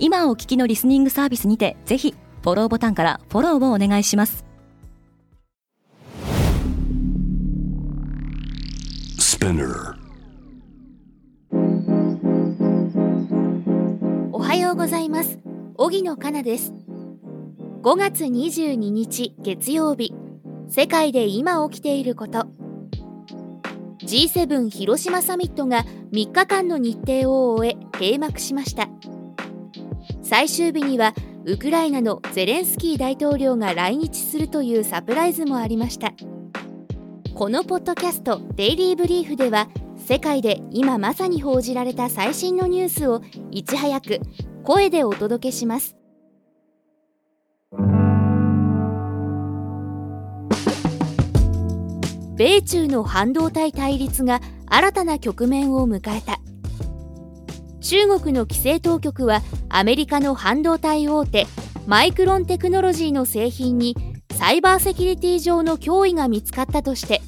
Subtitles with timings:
[0.00, 4.44] 今お聞きのリスニングサービスにてぜひフォローボタンからフォローをお願いします。
[14.32, 15.38] おはようございます。
[15.76, 16.72] 荻野かなです。
[17.82, 20.14] 5月22日月曜日
[20.68, 22.46] 世界で今起きていること。
[24.08, 28.88] G7 広島サミットが3日間の日程を終え閉幕しました
[30.28, 31.14] 最終日には
[31.46, 36.12] ウクライナのゼレンスキー大統領が来日するというサプライズもありました。
[37.34, 44.20] このポッドキャスト「デイリー・ブリーフ」では世界で今まさに報じられた最新のニュースをいち早く
[44.64, 45.96] 声でお届けします。
[52.36, 56.38] 米中の半導体対立が新たな局面を迎えた。
[57.88, 61.46] 中国の規制当局はアメリカの半導体大手
[61.86, 63.96] マイクロンテクノロジーの製品に
[64.36, 67.22] サイバーセキュリティ上の脅威が見つかったとして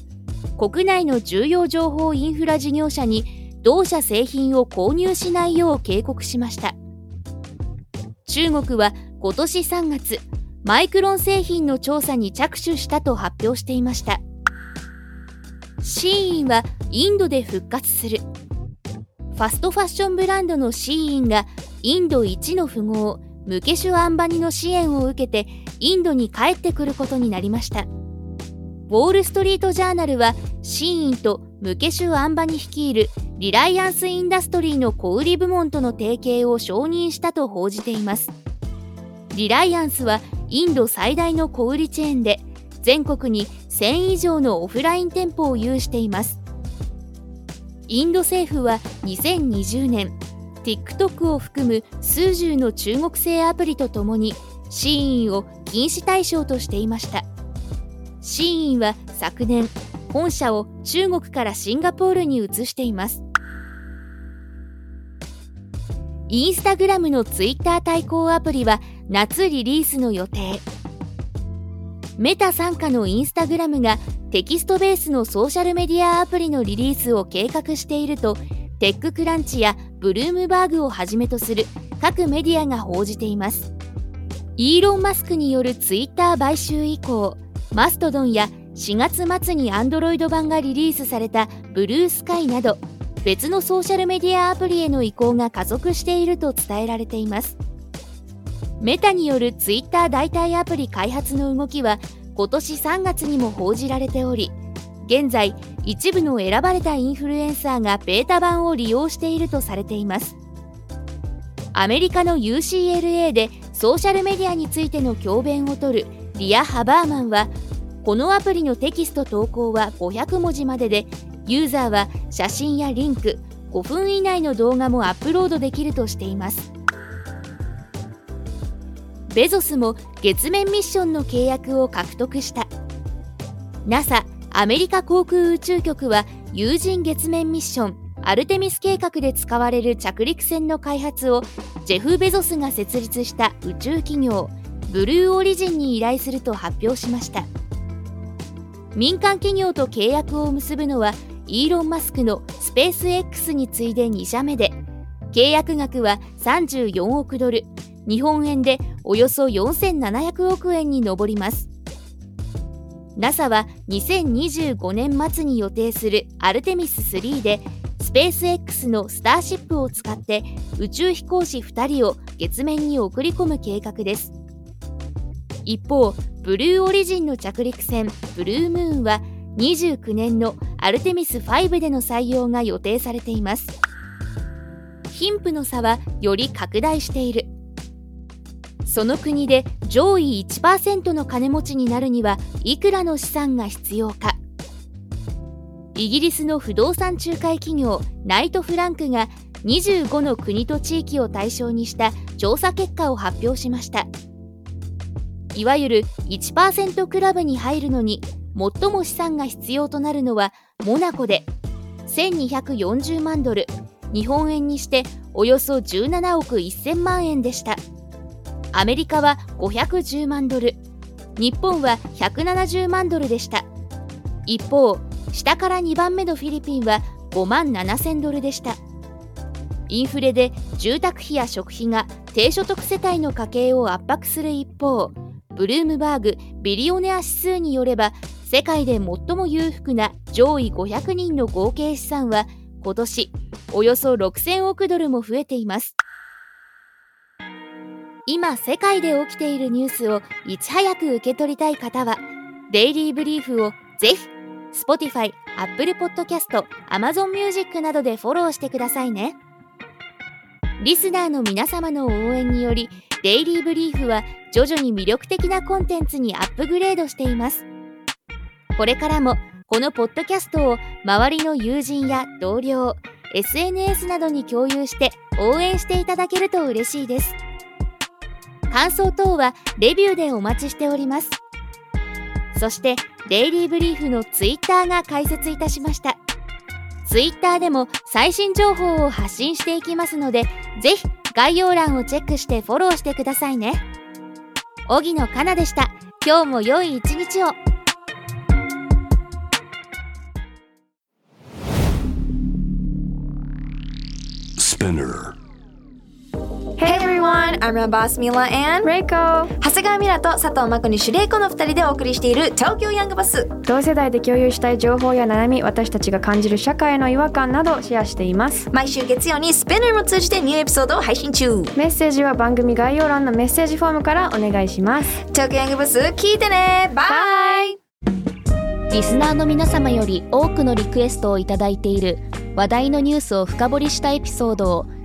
[0.59, 6.75] 国内の重要情報インフラ事業者に同社製品を購入しないよう警告しました。
[8.27, 10.19] 中国は今年3月
[10.63, 14.21] マイクロン製品の調査に着手したと発表していました。
[15.81, 18.19] シーインはインドで復活する。
[19.41, 21.47] ファストファッションブランドのシーインが
[21.81, 27.79] インド一の富豪ムケシュ・アンバニの支援を受けてインドに帰ってくることになりました。
[27.79, 33.09] ウォール・ストリート・ジャーナルはシーインとムケシュ・アンバニ率いる
[33.39, 38.29] リライアンス・インダストリーの小売部門との提携を承認したと報じています。
[39.35, 42.39] リライアンスはインド最大の小売チェーンで
[42.83, 46.40] 全国に1000以上のオフライン店舗を有しています。
[47.91, 50.17] インド政府は2020年
[50.63, 54.33] TikTok を含む数十の中国製アプリとともに
[54.69, 57.23] シーインを禁止対象としていました。
[58.21, 59.67] シーインは昨年
[60.13, 63.23] 本社を中国からシンガポールに移しています。
[66.29, 70.61] インスタグラムのツイッター対抗アプリは夏リリースの予定。
[72.21, 73.97] メタ傘下のインスタグラムが
[74.29, 78.35] テキストベースのソーシャルメディアアプリのリリースを計画していると
[78.77, 81.65] テッククランチやブルームバーグをはじめとする
[81.99, 83.73] 各メディアが報じています。
[84.55, 87.37] イーロン・マスクによるツイッター買収以降
[87.73, 92.77] マストドンや4月末に Android 版がリリースされたブルースカイなど
[93.25, 97.57] 別のソーシャルメディアアプリへの移行が加速していると伝えられています。
[98.81, 101.99] メタによるツイッター代替アプリ開発の動きは
[102.33, 104.51] 今年3月にも報じられており
[105.05, 110.35] 現在一部の選ばれたインフルエンサーがベータ版を利用しているとされています。
[111.73, 116.05] アメリカの UCLA でソーシャルメディアについての教鞭をとる
[116.37, 117.47] リア・ハバーマンは
[118.03, 121.05] このアプリのテキスト投稿は500文字までで
[121.47, 123.39] ユーザーは写真やリンク
[123.71, 126.80] 5分以内の動画もアップロードできるとしています。
[129.33, 132.67] ベゾスも月面ミッションの契約を獲得した。
[133.85, 141.41] NASA アメリカ航空宇宙局は有人月面ミッションアルテミス計画で使われる着陸船の開発を
[141.85, 144.49] ジェフ・ベゾスが設立した宇宙企業
[144.91, 147.45] ブルーオリジンに依頼すると発表しました。
[148.95, 151.13] 民間企業と契約を結ぶのは
[151.47, 154.71] イーロン・マスクのスペース X に次いで2社目で
[155.31, 157.63] 契約額は34億ドル。
[158.07, 161.69] 日本円でおよそ4700億円に上ります。
[163.17, 167.59] NASA は2025年末に予定するアルテミス3で
[168.01, 170.43] スペース X のスターシップを使って
[170.79, 174.31] 宇宙飛行士2人を月面に送り込む計画です。
[175.63, 179.21] 一方ブルーオリジンの着陸船ブルームーンは
[179.57, 183.67] 29年のアルテミス5での採用が予定されています。
[185.11, 187.60] 貧富の差はより拡大している。
[188.91, 194.35] その国で上位1%の金持ちになるにはいくらの資産が必要か。
[195.95, 199.29] イギリスの不動産仲介企業ナイト・フランクが
[199.63, 204.07] 25の国と地域を対象にした調査結果を発表しました。
[205.55, 208.19] いわゆる1%クラブに入るのに
[208.57, 210.51] 最も資産が必要となるのは
[210.85, 211.45] モナコで
[212.07, 213.67] 1240万ドル
[214.13, 215.03] 日本円にして
[215.33, 217.77] およそ17億1000万円でした。
[218.73, 220.75] アメリカは510万ドル。
[221.37, 223.63] 日本は170万ドルでした。
[224.45, 224.97] 一方
[225.31, 227.01] 下から2番目のフィリピンは
[227.31, 228.75] 5万7000ドルでした。
[229.89, 235.11] インフレで住宅費や食費が低所得世帯の家計を圧迫する一方
[235.53, 238.13] ブルームバーグビリオネア指数によれば
[238.45, 242.47] 世界で最も裕福な上位500人の合計資産は
[242.83, 243.31] 今年
[243.73, 245.95] およそ6000億ドルも増えています。
[248.25, 252.17] 今世界で起きているニュースをいち早く受け取りたい方は
[252.71, 254.27] デイリーブリーフをぜひ
[254.71, 259.35] Spotify、Apple Podcast、Amazon Music などでフォローしてくださいね。
[260.83, 262.89] リスナーの皆様の応援により
[263.23, 267.65] デイリーブリーフは徐々に魅力的なコンテンツにアップグレードしています。
[268.77, 269.35] これからも
[269.67, 272.95] このポッドキャストを周りの友人や同僚
[273.33, 277.35] SNS などに共有して応援していただけると嬉しいです。
[278.71, 281.29] 感想等はレビューでお待ちしております。
[282.57, 282.95] そして
[283.29, 286.17] デイリーブリーフのツイッターが開設いたしました。
[287.05, 290.43] ツイッターでも最新情報を発信していきますので
[290.81, 293.73] ぜひ概要欄をチェックしてフォローしてくださいね。
[294.87, 295.91] 荻野かなでした。
[296.25, 297.47] 今日も良い一日を。
[304.57, 305.40] Spinner.
[307.51, 313.47] Everyone, I'm your boss Mila and レイコ長谷川ミラと佐藤真子にシュレイコの二人でお送りしている東京ヤングバス。
[313.63, 318.69] 同世代で共有したい情報や悩み私たちが感じる社会の違和感などをシェアしています。
[318.71, 321.57] 毎週月曜にスペナーも通じてニューエピソードを配信中。
[321.75, 325.25] メッセージは番組概要欄のメッセージフォームからお願いします。
[325.33, 326.91] 東京ヤングバス聞いてね。
[326.93, 327.03] バ
[327.65, 327.77] イ
[328.93, 332.17] リスナーの皆様より多くのリクエストをいただいている
[332.55, 334.85] 話題のニュースを深掘りしたエピソードを